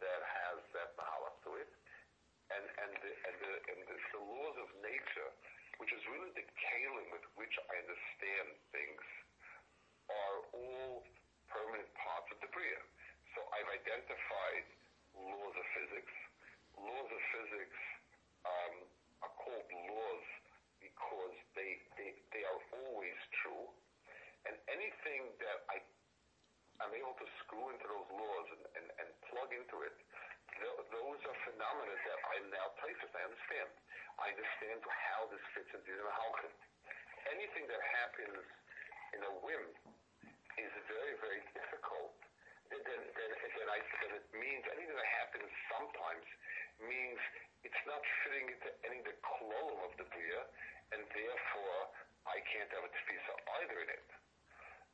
that 0.00 0.20
has 0.20 0.60
that 0.76 0.96
mahalach 0.96 1.36
to 1.48 1.60
it, 1.60 1.70
and, 2.52 2.64
and, 2.64 2.92
the, 3.00 3.12
and, 3.24 3.36
the, 3.40 3.52
and 3.72 3.78
the, 3.88 3.96
the 4.16 4.20
laws 4.20 4.56
of 4.60 4.68
nature, 4.84 5.30
which 5.80 5.92
is 5.96 6.02
really 6.12 6.32
the 6.36 6.44
kalim 6.44 7.06
with 7.12 7.24
which 7.40 7.54
I 7.68 7.74
understand 7.80 8.48
things, 8.72 9.04
are 10.10 10.38
all 10.52 11.04
permanent 11.48 11.88
parts 11.96 12.28
of 12.34 12.38
the 12.42 12.50
Bria. 12.50 12.82
So 13.36 13.46
I've 13.54 13.70
identified 13.70 14.66
laws 15.14 15.54
of 15.54 15.66
physics, 15.78 16.14
laws 16.76 17.08
of 17.08 17.22
physics 17.32 17.80
um, 18.44 18.74
are 19.22 19.34
called 19.40 19.68
laws 19.70 20.26
because 20.82 21.36
they, 21.54 21.78
they, 21.94 22.16
they 22.34 22.42
are 22.44 22.60
always 22.82 23.18
true. 23.44 23.68
And 24.48 24.56
anything 24.72 25.28
that 25.44 25.58
I 25.68 25.84
am 26.90 26.98
able 26.98 27.14
to 27.22 27.28
screw 27.46 27.70
into 27.70 27.86
those 27.86 28.10
laws 28.10 28.46
and, 28.50 28.62
and, 28.82 28.86
and 28.98 29.08
plug 29.30 29.46
into 29.54 29.86
it, 29.86 29.94
th- 30.58 30.82
those 30.90 31.20
are 31.22 31.36
phenomena 31.46 31.94
that 31.94 32.18
I'm 32.34 32.46
now 32.50 32.66
typhus. 32.82 33.14
I 33.14 33.22
understand. 33.30 33.70
I 34.18 34.26
understand 34.34 34.78
how 34.82 35.30
this 35.30 35.44
fits 35.54 35.70
into 35.70 35.86
the 35.86 36.10
halachim. 36.10 36.50
Anything 37.30 37.70
that 37.70 37.82
happens 38.02 38.42
in 39.14 39.20
a 39.22 39.32
whim 39.46 39.64
is 40.58 40.72
very, 40.90 41.14
very 41.22 41.42
difficult 41.54 42.10
then, 42.74 42.82
then, 42.86 43.02
then, 43.18 43.68
I, 43.70 43.78
then 44.02 44.12
it 44.14 44.26
means 44.30 44.62
anything 44.70 44.94
that 44.94 45.12
happens 45.18 45.50
sometimes 45.70 46.26
means 46.86 47.18
it's 47.66 47.82
not 47.86 47.98
fitting 48.22 48.46
into 48.46 48.70
any 48.86 49.02
of 49.02 49.06
the 49.10 49.18
klolim 49.26 49.78
of 49.86 49.92
the 49.98 50.06
bria, 50.10 50.42
and 50.94 51.02
therefore 51.02 51.78
I 52.30 52.38
can't 52.46 52.70
have 52.70 52.86
a 52.86 52.90
tefisa 52.94 53.34
either 53.62 53.78
in 53.82 53.90
it. 53.90 54.06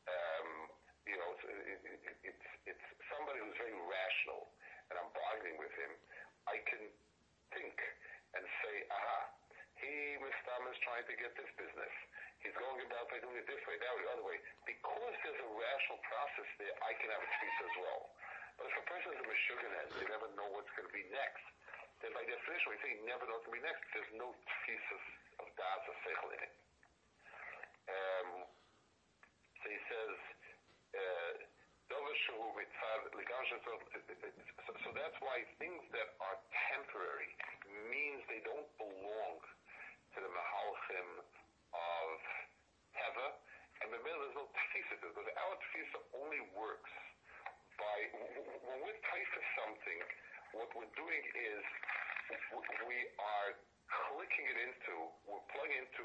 Um, 0.08 0.65
you 1.06 1.16
know, 1.16 1.28
it's, 1.38 1.44
it, 1.46 1.80
it, 1.86 2.18
it's, 2.34 2.46
it's 2.74 2.86
somebody 3.10 3.38
who's 3.40 3.56
very 3.56 3.74
rational, 3.74 4.50
and 4.90 4.98
I'm 4.98 5.10
bargaining 5.14 5.58
with 5.58 5.72
him. 5.78 5.92
I 6.50 6.58
can 6.66 6.82
think 7.54 7.78
and 8.34 8.44
say, 8.62 8.74
aha, 8.90 9.18
he 9.80 10.16
trying 10.86 11.02
to 11.10 11.16
get 11.18 11.34
this 11.34 11.50
business. 11.58 11.94
He's 12.40 12.54
going 12.54 12.78
about 12.86 13.10
by 13.10 13.18
doing 13.18 13.34
it 13.36 13.46
this 13.50 13.58
way, 13.66 13.74
that 13.82 13.92
way, 13.98 14.02
the 14.06 14.12
other 14.14 14.26
way. 14.26 14.38
Because 14.64 15.14
there's 15.26 15.42
a 15.42 15.50
rational 15.50 16.00
process 16.06 16.48
there, 16.62 16.72
I 16.78 16.94
can 16.94 17.10
have 17.10 17.20
a 17.20 17.30
tfisa 17.36 17.62
as 17.66 17.76
well. 17.82 18.02
But 18.56 18.70
if 18.70 18.74
a 18.80 18.86
person 18.86 19.08
is 19.12 19.20
a 19.20 19.26
meshuggah 19.26 19.70
they 19.98 20.06
never 20.08 20.30
know 20.38 20.48
what's 20.54 20.70
going 20.78 20.86
to 20.88 20.94
be 20.94 21.04
next, 21.10 21.44
then 22.00 22.14
by 22.14 22.22
definition, 22.22 22.66
we 22.70 22.78
say 22.80 22.96
you 22.96 23.04
never 23.04 23.26
know 23.26 23.36
what's 23.36 23.50
going 23.50 23.58
to 23.58 23.66
be 23.66 23.66
next. 23.66 23.82
There's 23.92 24.14
no 24.14 24.30
tfisas 24.32 25.04
of 25.42 25.46
das 25.58 25.82
or 25.90 25.96
seichel 26.06 26.30
in 26.32 26.40
it. 26.46 26.54
Um, 27.90 28.28
so 29.60 29.64
he 29.66 29.80
says, 29.90 30.16
Uh, 30.96 31.36
so 34.86 34.90
that's 34.94 35.18
why 35.22 35.44
things 35.60 35.82
that 35.92 36.08
are 36.24 36.38
temporary 36.72 37.30
means 37.92 38.22
they 38.26 38.42
don't 38.42 38.66
belong 38.80 39.38
to 40.14 40.18
the 40.18 40.30
Mahalchim 40.32 41.08
of 41.76 42.08
Teva, 42.96 43.28
and 43.84 43.92
the 43.92 44.00
middle 44.00 44.22
is 44.24 44.34
no 44.34 44.48
tfisa, 44.48 44.94
because 45.04 45.28
our 45.36 45.54
tfisa 45.68 45.98
only 46.22 46.40
works 46.56 46.92
by, 47.76 47.96
when 48.64 48.80
we're 48.80 49.00
for 49.04 49.44
something, 49.60 50.00
what 50.56 50.72
we're 50.72 50.94
doing 50.96 51.24
is 51.36 51.62
we 52.88 52.98
are 53.20 53.50
clicking 54.10 54.46
it 54.48 54.58
into, 54.64 54.94
we're 55.28 55.44
plugging 55.52 55.82
into 55.84 56.04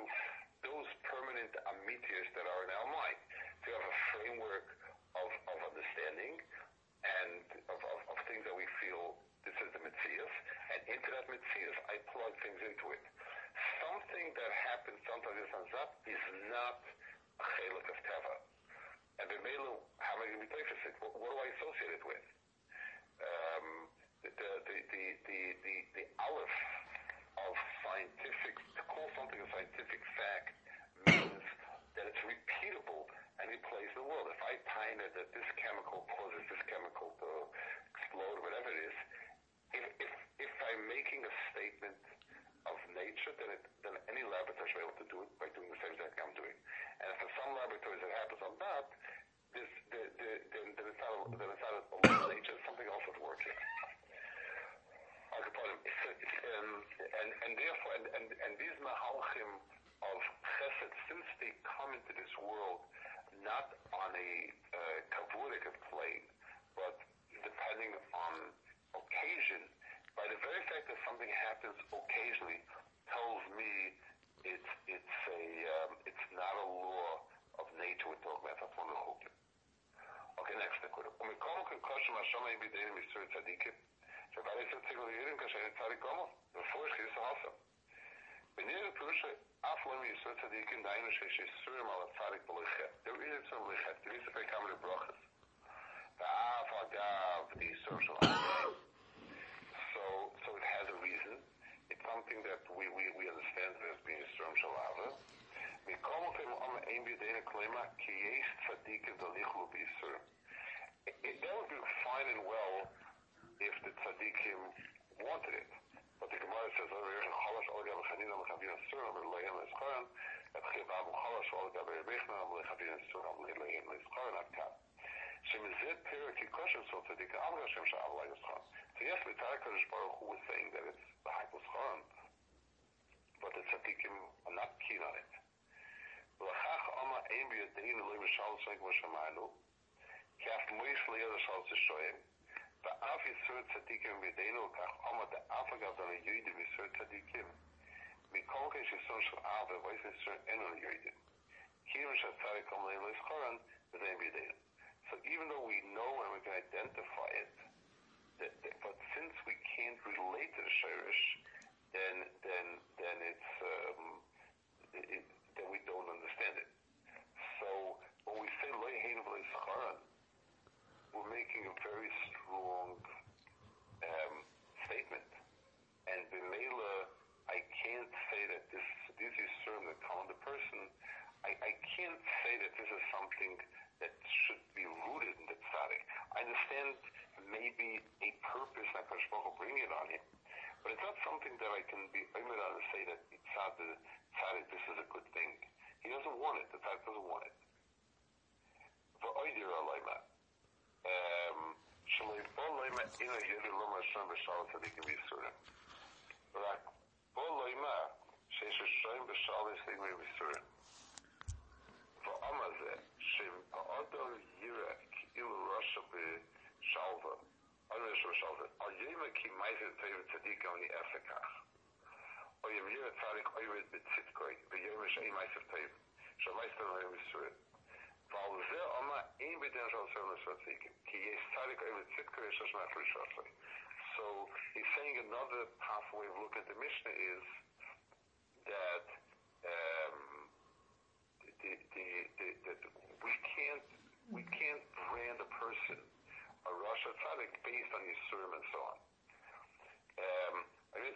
those 0.67 0.89
permanent 1.07 1.53
amitias 1.79 2.27
that 2.35 2.45
are 2.45 2.61
in 2.67 2.71
our 2.75 2.89
mind. 2.91 3.19
To 3.61 3.67
have 3.69 3.85
a 3.85 3.97
framework 4.17 4.67
of, 5.13 5.29
of 5.53 5.57
understanding 5.69 6.33
and 7.05 7.45
of, 7.69 7.77
of, 7.77 7.99
of 8.09 8.17
things 8.25 8.41
that 8.49 8.57
we 8.57 8.65
feel 8.81 9.21
this 9.45 9.57
is 9.57 9.69
the 9.73 9.81
Metzias, 9.81 10.33
and 10.73 10.79
into 10.85 11.09
that 11.17 11.25
Metzias 11.25 11.77
I 11.89 11.97
plug 12.13 12.33
things 12.45 12.61
into 12.61 12.85
it. 12.93 13.03
Something 13.81 14.27
that 14.37 14.51
happens 14.69 14.97
sometimes 15.09 15.37
in 15.41 15.47
Sanzat 15.49 15.89
is 16.09 16.23
not 16.53 16.77
a 17.41 17.45
chelik 17.57 17.85
of 17.89 17.97
Teva. 18.05 18.35
And 19.21 19.27
the 19.29 19.39
Melu, 19.45 19.75
how 19.97 20.13
am 20.17 20.21
I 20.21 20.25
going 20.29 20.45
to 20.45 20.49
be 20.49 20.61
it? 20.61 20.95
What, 21.01 21.13
what 21.17 21.29
do 21.29 21.37
I 21.41 21.47
associate 21.57 21.93
it 21.97 22.05
with? 22.05 22.25
Um, 23.21 23.65
the, 24.25 24.29
the, 24.33 24.49
the, 24.65 24.77
the, 25.25 25.39
the, 25.61 25.75
the 26.01 26.05
aleph 26.17 26.57
of 27.45 27.53
scientific, 27.85 28.55
to 28.57 28.81
call 28.89 29.05
something 29.17 29.37
a 29.37 29.47
scientific 29.53 30.01
fact 30.17 30.53
means 31.05 31.45
that 31.97 32.05
it's 32.09 32.23
repeatable 32.25 33.09
and 33.51 33.59
it 33.59 33.91
the 33.99 34.05
world. 34.07 34.31
If 34.31 34.39
I 34.47 34.55
it 35.03 35.11
that 35.11 35.27
this 35.35 35.49
chemical 35.59 36.07
causes 36.15 36.43
this 36.47 36.63
chemical 36.71 37.11
to 37.19 37.29
explode, 37.99 38.39
or 38.39 38.43
whatever 38.47 38.71
it 38.71 38.79
is, 38.87 38.97
if, 39.75 39.85
if, 40.07 40.11
if 40.39 40.53
I'm 40.71 40.87
making 40.87 41.19
a 41.27 41.33
statement 41.51 41.99
of 42.63 42.77
nature, 42.95 43.35
then, 43.35 43.51
it, 43.51 43.63
then 43.83 43.95
any 44.07 44.23
laboratory 44.23 44.71
should 44.71 44.79
be 44.79 44.87
able 44.87 44.99
to 45.03 45.09
do 45.11 45.17
it 45.27 45.31
by 45.35 45.51
doing 45.51 45.67
the 45.67 45.81
same 45.83 45.99
thing 45.99 46.07
I'm 46.15 46.35
doing. 46.39 46.55
And 47.03 47.11
if 47.11 47.17
for 47.19 47.29
some 47.43 47.51
laboratories 47.59 47.99
it 47.99 48.11
happens 48.23 48.39
on 48.39 48.55
that, 48.55 48.87
this, 49.51 49.71
the, 49.91 49.99
the, 49.99 50.29
then, 50.55 50.65
then 50.79 50.85
it's 50.87 51.01
not 51.03 51.11
then 51.35 51.49
it's 51.51 51.59
not 51.59 51.75
a 51.75 51.83
law 51.91 52.23
of 52.23 52.31
nature, 52.31 52.55
it's 52.55 52.63
something 52.63 52.87
else 52.87 53.03
that's 53.03 53.19
working. 53.19 53.57
Um, 55.31 56.71
and, 57.19 57.29
and 57.47 57.51
therefore, 57.57 57.91
and, 57.97 58.05
and, 58.15 58.27
and 58.27 58.51
these 58.59 58.77
mahalchim 58.83 59.49
of 60.03 60.19
chesed, 60.45 60.93
since 61.09 61.27
they 61.41 61.51
come 61.65 61.89
into 61.95 62.13
this 62.13 62.29
world 62.37 62.85
not 63.43 63.71
on 63.95 64.11
a 64.11 64.31
uh, 64.75 64.97
kavuric 65.15 65.63
plate, 65.89 66.27
but 66.75 66.95
depending 67.41 67.91
on 68.13 68.33
occasion, 68.95 69.61
by 70.15 70.27
the 70.27 70.39
very 70.43 70.61
fact 70.67 70.91
that 70.91 70.99
something 71.07 71.31
happens 71.49 71.77
occasionally 71.95 72.59
tells 73.07 73.43
me 73.55 73.95
it's 74.43 74.71
it's 74.89 75.15
a 75.31 75.43
um, 75.79 75.91
it's 76.03 76.25
not 76.35 76.53
a 76.59 76.67
law 76.67 77.23
of 77.61 77.65
nature 77.79 78.11
we're 78.11 78.23
talking 78.25 78.43
about. 78.43 78.57
That's 78.59 78.75
one 78.75 78.89
of 78.89 78.95
the 78.95 79.03
whole 79.03 79.19
thing. 79.21 79.35
Okay, 80.41 80.55
next 80.57 80.81
Nakuda. 80.81 81.09
Umikomu 81.21 81.61
kukoshu 81.69 82.09
mashom 82.17 82.43
ebi 82.55 82.67
deinim 82.73 82.97
isur 82.97 83.23
tzadikim. 83.29 83.75
Shabbat 84.33 84.55
yisur 84.63 84.79
tzigul 84.87 85.09
yirim 85.11 85.37
kashen 85.37 85.71
tzadikomov. 85.77 86.29
Before 86.55 86.87
she 86.95 87.01
is 87.05 87.15
awesome. 87.19 87.70
Wanneer 88.55 88.83
een 88.85 88.93
person 88.93 89.33
aflang 89.61 90.01
the 97.57 97.69
social 97.85 98.17
So 99.93 100.03
so 100.43 100.49
it 100.55 100.65
has 100.65 100.87
a 100.87 100.97
reason. 101.03 101.35
It's 101.91 102.03
something 102.07 102.39
that 102.47 102.63
we 102.73 102.87
we 102.95 103.03
we 103.19 103.27
understand 103.27 103.75
as 103.91 103.99
being 104.07 104.23
strong 104.33 104.55
shalava. 104.57 105.07
We 105.85 105.93
come 105.99 106.25
from 106.33 106.51
with 107.05 107.19
the 107.19 107.31
klima 107.51 107.83
ki. 107.99 108.17
It, 111.01 111.15
it, 111.25 111.35
that 111.41 111.53
would 111.57 111.69
be 111.69 111.81
fine 112.05 112.27
and 112.29 112.43
well 112.45 112.77
if 113.59 113.75
the 113.83 113.91
tzaddikim 113.99 114.61
wanted 115.25 115.53
it. 115.65 115.90
But 116.21 116.29
the 116.29 116.37
Gemara 116.37 116.69
says 116.77 116.93
over 116.93 117.09
here, 117.09 117.25
Chanina 117.25 118.37
Et 118.37 118.53
Chivam 118.93 119.17
Lechavin 119.25 119.65
Akkad. 124.37 124.73
So 125.49 125.57
yes, 129.01 129.17
Mitar 129.25 129.55
Kodesh 129.65 129.87
Baruch 129.89 130.13
Hu 130.21 130.29
was 130.29 130.37
saying 130.45 130.69
that 130.77 130.85
it's 130.85 131.01
the 131.25 131.31
Hak 131.33 131.49
Leskaran, 131.49 132.05
but 133.41 133.49
the 133.57 133.65
Tzadikim 133.65 134.13
are 134.45 134.53
not 134.53 134.77
keen 134.85 135.01
on 135.01 135.17
it. 135.17 135.33
Lachach 136.37 136.85
Oma 137.01 137.17
Eim 137.33 137.49
Elohim 137.49 138.21
Kaf 140.37 140.63
Moish 140.77 141.01
השל 142.80 142.82
תשוים, 142.82 143.00
ואף 143.00 143.20
יסור 143.26 143.56
צדיקים 143.74 144.20
בידינו, 144.20 144.72
כך 144.72 144.90
אמה 145.10 145.24
דאף 145.24 145.72
אגב 145.72 145.96
דנה 145.96 146.14
יוידים 146.14 146.58
יסור 146.58 146.86
צדיקים, 146.98 147.44
מכל 148.32 148.68
כשיסור 148.70 149.20
של 149.20 149.38
אב 149.38 149.84
ואיס 149.84 150.00
יסור 150.00 150.34
אינו 150.46 150.76
יוידים. 150.76 151.12
כאילו 151.84 152.16
שהצדיק 152.16 152.72
אמר 152.72 153.06
לסחרן, 153.06 153.56
וזה 153.92 154.04
אין 154.04 154.18
בידינו. 154.18 154.54
So 155.10 155.14
even 155.22 155.46
though 155.48 155.62
we 155.62 155.78
know 155.94 156.12
and 156.22 156.30
we 156.34 156.40
can 156.42 156.50
identify 156.50 157.30
it, 157.30 157.54
that, 158.40 158.52
that, 158.62 158.74
but 158.82 158.98
since 159.14 159.34
we 159.46 159.54
can't 159.76 160.00
relate 160.02 160.50
to 160.56 160.62
the 160.66 160.72
Shirish, 160.82 161.22
then 161.94 162.16
then 162.42 162.66
then 162.98 163.16
it's 163.22 163.52
um, 163.62 164.02
it, 164.98 165.24
then 165.54 165.66
we 165.70 165.78
don't 165.86 166.10
understand 166.10 166.58
it. 166.58 166.70
So 167.62 168.02
when 168.26 168.42
we 168.42 168.50
say 168.58 168.70
loy 168.74 168.96
we're 171.11 171.31
making 171.31 171.67
a 171.67 171.75
very 171.83 172.11
strong 172.31 172.95
um, 174.03 174.35
statement, 174.87 175.29
and 176.07 176.19
b'meila, 176.31 176.93
I 177.51 177.59
can't 177.83 178.13
say 178.31 178.41
that 178.55 178.63
this 178.71 178.87
this 179.19 179.35
is 179.35 179.51
that 179.91 179.99
calling 180.07 180.31
the 180.31 180.39
person. 180.41 180.87
I, 181.41 181.57
I 181.57 181.73
can't 181.97 182.21
say 182.45 182.53
that 182.63 182.73
this 182.77 182.89
is 182.89 183.01
something 183.11 183.53
that 184.01 184.13
should 184.45 184.61
be 184.77 184.85
rooted 184.85 185.35
in 185.41 185.45
the 185.49 185.57
tzaddik. 185.57 186.01
I 186.37 186.45
understand 186.45 186.97
maybe 187.49 188.01
a 188.21 188.29
purpose 188.45 188.89
that 188.93 189.05
Baruch 189.09 189.57
bring 189.57 189.73
it 189.77 189.89
on 189.89 190.05
him, 190.09 190.23
but 190.81 190.93
it's 190.93 191.03
not 191.05 191.17
something 191.25 191.53
that 191.61 191.71
I 191.73 191.81
can 191.85 192.09
be 192.13 192.25
on 192.33 192.71
to 192.77 192.83
say 192.93 193.05
that 193.09 193.19
tzaddik, 193.29 193.97
tzaddik, 194.37 194.65
this 194.69 194.85
is 194.89 194.97
a 195.01 195.07
good 195.13 195.27
thing. 195.33 195.49
He 196.01 196.09
doesn't 196.09 196.37
want 196.41 196.61
it. 196.61 196.69
The 196.73 196.81
tzaddik 196.81 197.05
doesn't 197.09 197.29
want 197.29 197.45
it. 197.45 197.53
tome 203.01 203.25
ili 203.25 203.49
jednu 203.49 203.79
loma 203.79 204.01
što 204.01 204.25
bešalata 204.25 204.79
dikim 204.79 205.03
visura. 205.07 205.51
Rak, 206.53 206.81
polo 207.33 207.67
ima 207.67 207.95
šeše 208.49 208.85
šojim 209.01 209.25
bešalata 209.27 209.81
stigmi 209.81 210.13
visura. 210.23 210.59
Va 212.25 212.33
amaze, 212.49 212.93
šim 213.19 213.55
a 213.71 213.79
odol 213.99 214.31
jirek 214.61 215.09
ili 215.33 215.55
roša 215.69 216.01
bi 216.11 216.43
šalva. 216.91 217.35
Ono 217.89 218.05
je 218.05 218.15
što 218.15 218.33
šalva. 218.33 218.65
Al 218.79 218.91
jema 218.91 219.27
ki 219.37 219.49
majte 219.49 219.95
tajim 220.01 220.23
tadika 220.31 220.71
oni 220.71 220.87
efekah. 221.01 221.49
O 222.63 222.69
jem 222.69 222.87
jira 222.87 223.11
tarik 223.21 223.57
ojved 223.57 223.85
bit 223.91 224.05
sitkoj. 224.15 224.57
Ve 224.71 224.77
jema 224.81 225.07
še 225.09 225.27
imajte 225.27 225.59
tajim. 225.71 225.91
Še 226.37 226.51
majte 226.51 226.75
tajim 226.77 227.11
visura. 227.17 227.51
So 234.21 234.45
he's 234.77 234.89
saying 234.97 235.15
another 235.25 235.71
pathway 235.81 236.29
of 236.29 236.35
looking 236.45 236.61
at 236.61 236.69
the 236.69 236.77
Mishnah 236.77 237.15
is 237.15 237.45
that 238.69 239.05
um, 239.65 240.17
the, 241.41 241.71
the, 241.73 242.07
the, 242.37 242.49
the, 242.69 242.73
we 243.23 243.33
can't 243.55 243.87
we 244.29 244.43
can't 244.45 244.85
brand 245.09 245.41
a 245.41 245.49
person 245.57 245.99
a 246.69 246.71
Rosh 246.71 247.03
Hashanah 247.09 247.49
based 247.65 247.91
on 247.97 248.01
his 248.05 248.19
sermon 248.29 248.61
and 248.61 248.67
so 248.69 248.79
on. 248.85 248.97
Um, 250.21 250.55
I 250.93 250.97
mean, 251.01 251.15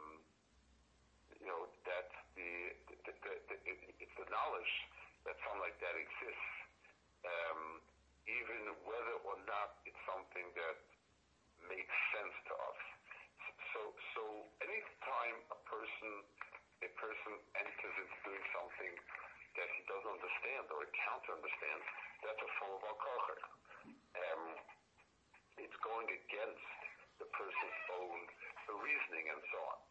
you 1.41 1.49
know 1.49 1.65
that 1.89 2.07
the, 2.37 2.51
the, 2.85 3.13
the, 3.17 3.33
the 3.49 3.55
it, 3.65 3.77
it's 3.97 4.15
the 4.15 4.29
knowledge 4.29 4.73
that 5.25 5.33
something 5.41 5.61
like 5.65 5.77
that 5.81 5.97
exists, 5.97 6.53
um, 7.25 7.81
even 8.29 8.77
whether 8.85 9.17
or 9.25 9.37
not 9.49 9.81
it's 9.89 9.97
something 10.05 10.45
that 10.53 10.77
makes 11.65 11.95
sense 12.13 12.35
to 12.45 12.53
us. 12.53 12.81
So, 13.73 13.81
so 14.13 14.23
anytime 14.61 15.37
a 15.49 15.59
person 15.65 16.13
a 16.81 16.89
person 16.97 17.33
enters 17.57 17.95
into 18.01 18.17
doing 18.25 18.45
something 18.53 18.93
that 19.53 19.69
he 19.77 19.81
doesn't 19.85 20.13
understand 20.17 20.65
or 20.73 20.81
can't 20.97 21.25
understand, 21.29 21.79
that's 22.25 22.41
a 22.41 22.51
form 22.57 22.81
of 22.85 22.97
al 22.97 23.21
Um, 24.17 24.43
it's 25.61 25.77
going 25.85 26.09
against 26.09 26.69
the 27.21 27.27
person's 27.29 27.79
own 28.01 28.19
reasoning 28.81 29.25
and 29.29 29.41
so 29.53 29.59
on. 29.61 29.90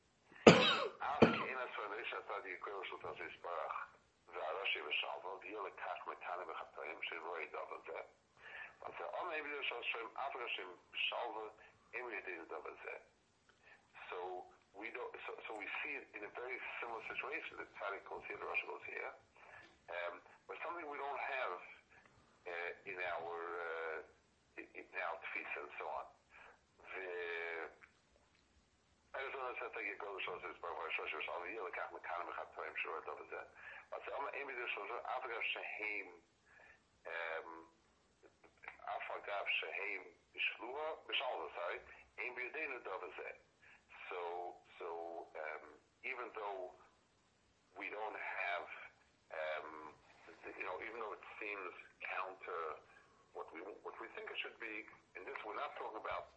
Ask 0.46 1.22
Ina 1.22 1.66
Svanisha 1.74 2.20
Tadi 2.28 2.52
Kwil 2.62 2.82
Sultan 2.90 3.14
Zisparach. 3.18 3.96
והראשי 4.36 4.80
ושלווה, 4.82 5.34
ויהיה 5.40 5.60
לכך 5.62 6.06
מתנה 6.06 6.44
בחטאים 6.44 6.98
שרואי 7.02 7.46
דבר 7.46 7.78
זה. 7.86 8.00
אז 8.82 8.92
on 8.92 9.26
maybe 9.30 9.48
there's 9.48 9.72
also 9.72 10.20
אף 10.20 10.36
ראשי 10.36 10.62
שלווה, 10.92 11.48
אין 11.94 12.08
לי 12.08 12.20
דין 12.20 12.44
דבר 12.44 12.74
זה. 12.84 12.96
So 14.10 14.18
we 14.74 14.90
don't, 14.92 15.12
so, 15.26 15.32
so 15.46 15.50
we 15.56 15.66
see 15.82 15.94
it 15.96 16.06
in 16.16 16.22
a 16.24 16.32
very 16.40 16.58
similar 16.80 17.02
situation 17.08 17.56
that 17.58 17.68
Tzaddik 17.76 18.04
goes 18.04 18.24
here, 18.28 18.36
the 18.36 18.44
Rosh 18.44 18.64
goes 18.68 18.84
here, 18.86 19.12
um, 19.96 20.14
but 20.46 20.56
something 20.62 20.84
we 20.84 20.98
don't 20.98 21.22
have 21.36 21.58
uh, 22.46 22.90
in 22.90 22.98
our 23.14 23.34
uh, 23.70 24.60
in, 24.60 24.66
in 24.76 24.86
our 25.06 25.16
tefillah 25.32 25.64
and 25.64 25.72
so 25.78 25.86
on. 25.98 26.06
Arizona 29.11 29.51
Zeh. 43.19 43.35
So 44.07 44.19
so 44.79 44.87
um, 45.35 45.65
even 46.07 46.27
though 46.35 46.71
we 47.75 47.87
don't 47.91 48.15
have 48.15 48.67
um, 49.31 49.69
you 50.43 50.65
know 50.67 50.75
even 50.87 50.97
though 50.99 51.15
it 51.15 51.25
seems 51.39 51.73
counter 52.03 52.63
what 53.35 53.47
we 53.55 53.63
what 53.83 53.95
we 53.99 54.07
think 54.15 54.27
it 54.31 54.39
should 54.43 54.57
be 54.59 54.83
in 55.15 55.23
this 55.27 55.39
we're 55.47 55.59
not 55.59 55.71
talking 55.79 55.99
about 55.99 56.31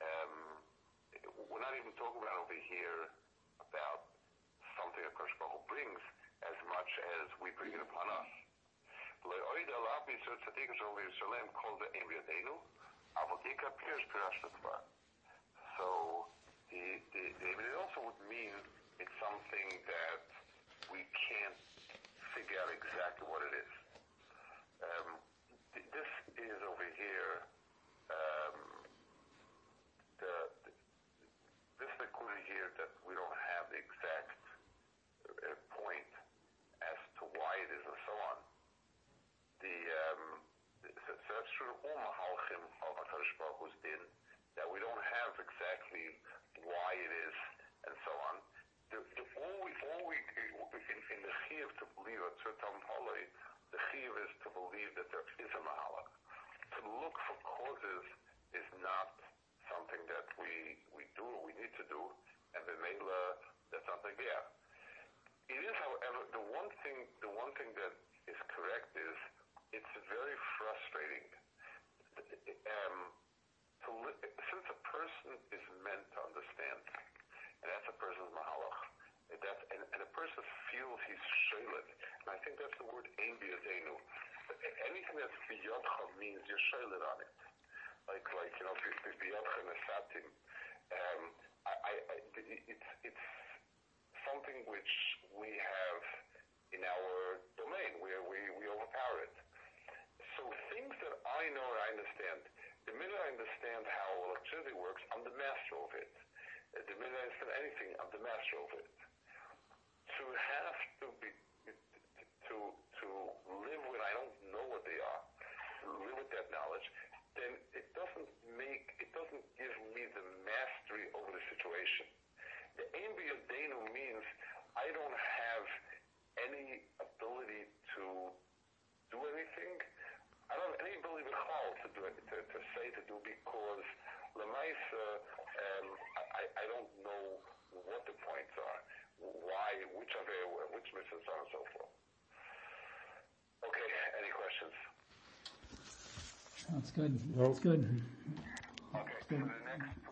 um, 0.00 0.32
we're 1.36 1.60
not 1.60 1.74
even 1.76 1.92
talking 2.00 2.20
about 2.20 2.36
over 2.40 2.56
here 2.68 3.12
about 3.60 4.08
something 4.80 5.02
a 5.04 5.12
Kosh 5.12 5.32
Baruch 5.36 5.66
brings 5.68 6.02
as 6.46 6.56
much 6.70 6.90
as 7.20 7.26
we 7.42 7.50
bring 7.58 7.74
it 7.74 7.82
upon 7.82 8.06
us. 8.14 8.30
So 15.78 16.26
the, 16.74 16.82
the, 17.14 17.22
the, 17.38 17.48
it 17.54 17.74
also 17.78 18.10
would 18.10 18.20
mean 18.26 18.50
it's 18.98 19.14
something 19.22 19.68
that 19.86 20.22
we 20.90 21.06
can't 21.06 21.58
figure 22.34 22.58
out 22.58 22.70
exactly 22.74 23.30
what 23.30 23.46
it 23.46 23.54
is. 23.62 23.72
Um, 24.82 25.08
this 25.94 26.10
is 26.34 26.58
over 26.66 26.86
here 26.98 27.46
um, 28.10 28.58
the, 30.18 30.34
the 30.66 30.72
this 31.78 31.94
included 32.02 32.42
here 32.50 32.74
that 32.74 32.90
we 33.06 33.14
don't 33.14 33.38
have 33.54 33.70
the 33.70 33.78
exact 33.78 34.34
uh, 35.30 35.54
point 35.78 36.10
as 36.82 36.98
to 37.22 37.30
why 37.38 37.52
it 37.62 37.70
is 37.70 37.86
and 37.86 38.00
so 38.02 38.14
on. 38.34 38.38
The 39.62 39.76
um, 39.78 40.42
so, 41.58 41.66
so 41.66 41.74
that's 41.74 41.82
true 41.82 41.90
of 41.90 41.90
umm 41.90 41.98
all 41.98 42.38
mahalchim 42.38 42.60
of 42.62 42.72
Hakadosh 42.78 43.32
Baruch 43.42 43.58
Hu's 43.58 43.76
din 43.82 44.02
that 44.54 44.66
we 44.70 44.78
don't 44.78 45.04
have 45.18 45.34
exactly 45.42 46.06
why 46.62 46.90
it 46.94 47.12
is 47.26 47.36
and 47.90 47.94
so 48.06 48.12
on. 48.30 48.34
The, 48.94 48.98
the, 49.02 49.24
all 49.42 49.56
we, 49.66 49.70
all 49.90 50.02
we 50.06 50.16
in, 50.18 50.98
in 51.18 51.20
the 51.26 51.34
chiyuv 51.46 51.70
to 51.82 51.84
believe 51.98 52.22
at 52.22 52.34
Tzurtam 52.40 52.76
Holei, 52.86 53.26
the 53.74 53.80
chiyuv 53.90 54.14
is 54.22 54.32
to 54.46 54.48
believe 54.54 54.90
that 55.02 55.10
there 55.10 55.26
is 55.42 55.50
a 55.50 55.62
mahalach. 55.66 56.10
To 56.78 56.80
look 57.02 57.16
for 57.26 57.36
causes 57.42 58.06
is 58.54 58.68
not 58.78 59.18
something 59.66 60.02
that 60.08 60.26
we, 60.38 60.78
we 60.94 61.04
do 61.18 61.26
we 61.42 61.52
need 61.58 61.74
to 61.74 61.84
do, 61.90 62.02
and 62.54 62.62
the 62.70 62.76
Mela, 62.80 63.22
that's 63.74 63.84
something 63.90 64.14
there. 64.14 64.44
It 65.50 65.60
is, 65.60 65.76
however, 65.82 66.22
the 66.32 66.44
one 66.54 66.70
thing, 66.86 66.96
the 67.20 67.32
one 67.34 67.50
thing 67.58 67.74
that 67.82 67.94
is 68.30 68.38
correct 68.52 68.94
is 68.94 69.16
it's 69.72 69.94
very 70.08 70.36
frustrating. 70.56 71.26
Um, 72.68 72.96
to 73.86 73.90
li- 74.04 74.20
since 74.52 74.66
a 74.68 74.78
person 74.88 75.30
is 75.54 75.64
meant 75.84 76.04
to 76.14 76.18
understand, 76.28 76.80
and 77.62 77.66
that's 77.72 77.88
a 77.88 77.96
person's 77.96 78.32
mahalach, 78.34 78.78
and, 79.32 79.38
and, 79.40 79.82
and 79.96 80.00
a 80.02 80.10
person 80.12 80.42
feels 80.72 80.98
he's 81.08 81.24
shaylet, 81.52 81.88
and 82.24 82.28
I 82.32 82.38
think 82.44 82.60
that's 82.60 82.76
the 82.80 82.88
word 82.88 83.08
ein 83.20 83.34
biyadenu. 83.40 83.94
Anything 84.88 85.16
that's 85.20 85.38
biyadcha 85.48 86.04
means 86.20 86.40
you're 86.48 86.64
shaylet 86.72 87.04
on 87.04 87.18
it 87.22 87.34
like 88.08 88.24
like 88.32 88.52
you 88.56 88.64
know 88.64 88.74
biyadcha 89.20 89.60
nesatim. 89.68 90.26
Um, 90.88 91.22
I, 91.68 91.72
I, 91.84 91.92
I, 92.08 92.16
it's 92.64 92.88
it's 93.04 93.26
something 94.24 94.64
which 94.64 94.92
we 95.36 95.52
have 95.52 96.00
in 96.72 96.80
our 96.84 97.40
domain 97.60 98.00
where 98.00 98.24
we, 98.24 98.40
we 98.56 98.64
overpower 98.68 99.24
it 99.24 99.36
things 100.72 100.94
that 101.04 101.14
I 101.24 101.42
know 101.52 101.66
and 101.66 101.80
I 101.80 101.88
understand, 101.96 102.38
the 102.88 102.94
minute 102.96 103.18
I 103.18 103.28
understand 103.36 103.82
how 103.84 104.10
electricity 104.32 104.76
works, 104.76 105.02
I'm 105.12 105.24
the 105.24 105.36
master 105.36 105.76
of 105.80 105.90
it. 105.96 106.12
Uh, 106.76 106.84
the 106.84 106.96
minute 106.96 107.16
I 107.16 107.22
understand 107.28 107.52
anything, 107.60 107.90
I'm 108.00 108.10
the 108.12 108.24
master 108.24 108.56
of 108.60 108.70
it. 108.76 108.88
To 110.18 110.24
have 110.24 110.78
to 111.04 111.06
be 111.22 111.30
to 112.48 112.56
to 112.74 113.08
live 113.46 113.82
with 113.86 114.02
I 114.02 114.12
don't 114.18 114.34
know 114.50 114.64
what 114.72 114.82
they 114.82 114.98
are, 114.98 115.22
live 116.00 116.16
with 116.16 116.30
that 116.34 116.48
knowledge, 116.50 116.86
then 117.38 117.54
it 117.76 117.86
doesn't 117.94 118.30
make 118.58 118.98
it 118.98 119.14
doesn't 119.14 119.44
give 119.54 119.74
me 119.94 120.02
the 120.16 120.24
mastery 120.42 121.06
over 121.14 121.30
the 121.30 121.44
situation. 121.54 122.08
The 122.80 122.86
ambient 122.98 123.42
means 123.94 124.24
I 124.74 124.86
don't 124.94 125.18
have 125.18 125.64
any 126.46 126.82
ability 127.02 127.66
to 127.98 128.04
do 129.10 129.18
anything 129.34 129.74
it, 130.52 131.78
to, 131.84 131.88
do 131.92 132.36
to 132.40 132.58
say 132.72 132.86
to 132.96 133.02
do 133.04 133.16
because 133.20 133.86
Lemaisa, 134.32 135.06
um, 135.20 135.86
I, 136.36 136.42
I 136.46 136.64
don't 136.72 136.90
know 137.04 137.24
what 137.84 138.02
the 138.08 138.16
points 138.16 138.54
are, 138.56 138.80
why, 139.20 139.70
which 139.98 140.12
of 140.16 140.24
it, 140.24 140.44
which 140.72 140.88
mitzvahs 140.96 141.26
are, 141.28 141.40
and 141.42 141.50
so 141.52 141.60
forth. 141.76 141.92
Okay, 143.66 143.88
any 144.22 144.30
questions? 144.32 144.76
That's 146.72 146.90
good. 146.94 147.14
That's 147.36 147.60
good. 147.60 147.82
Okay, 148.94 149.20
so 149.28 149.36
the 149.36 149.60
next 149.68 150.07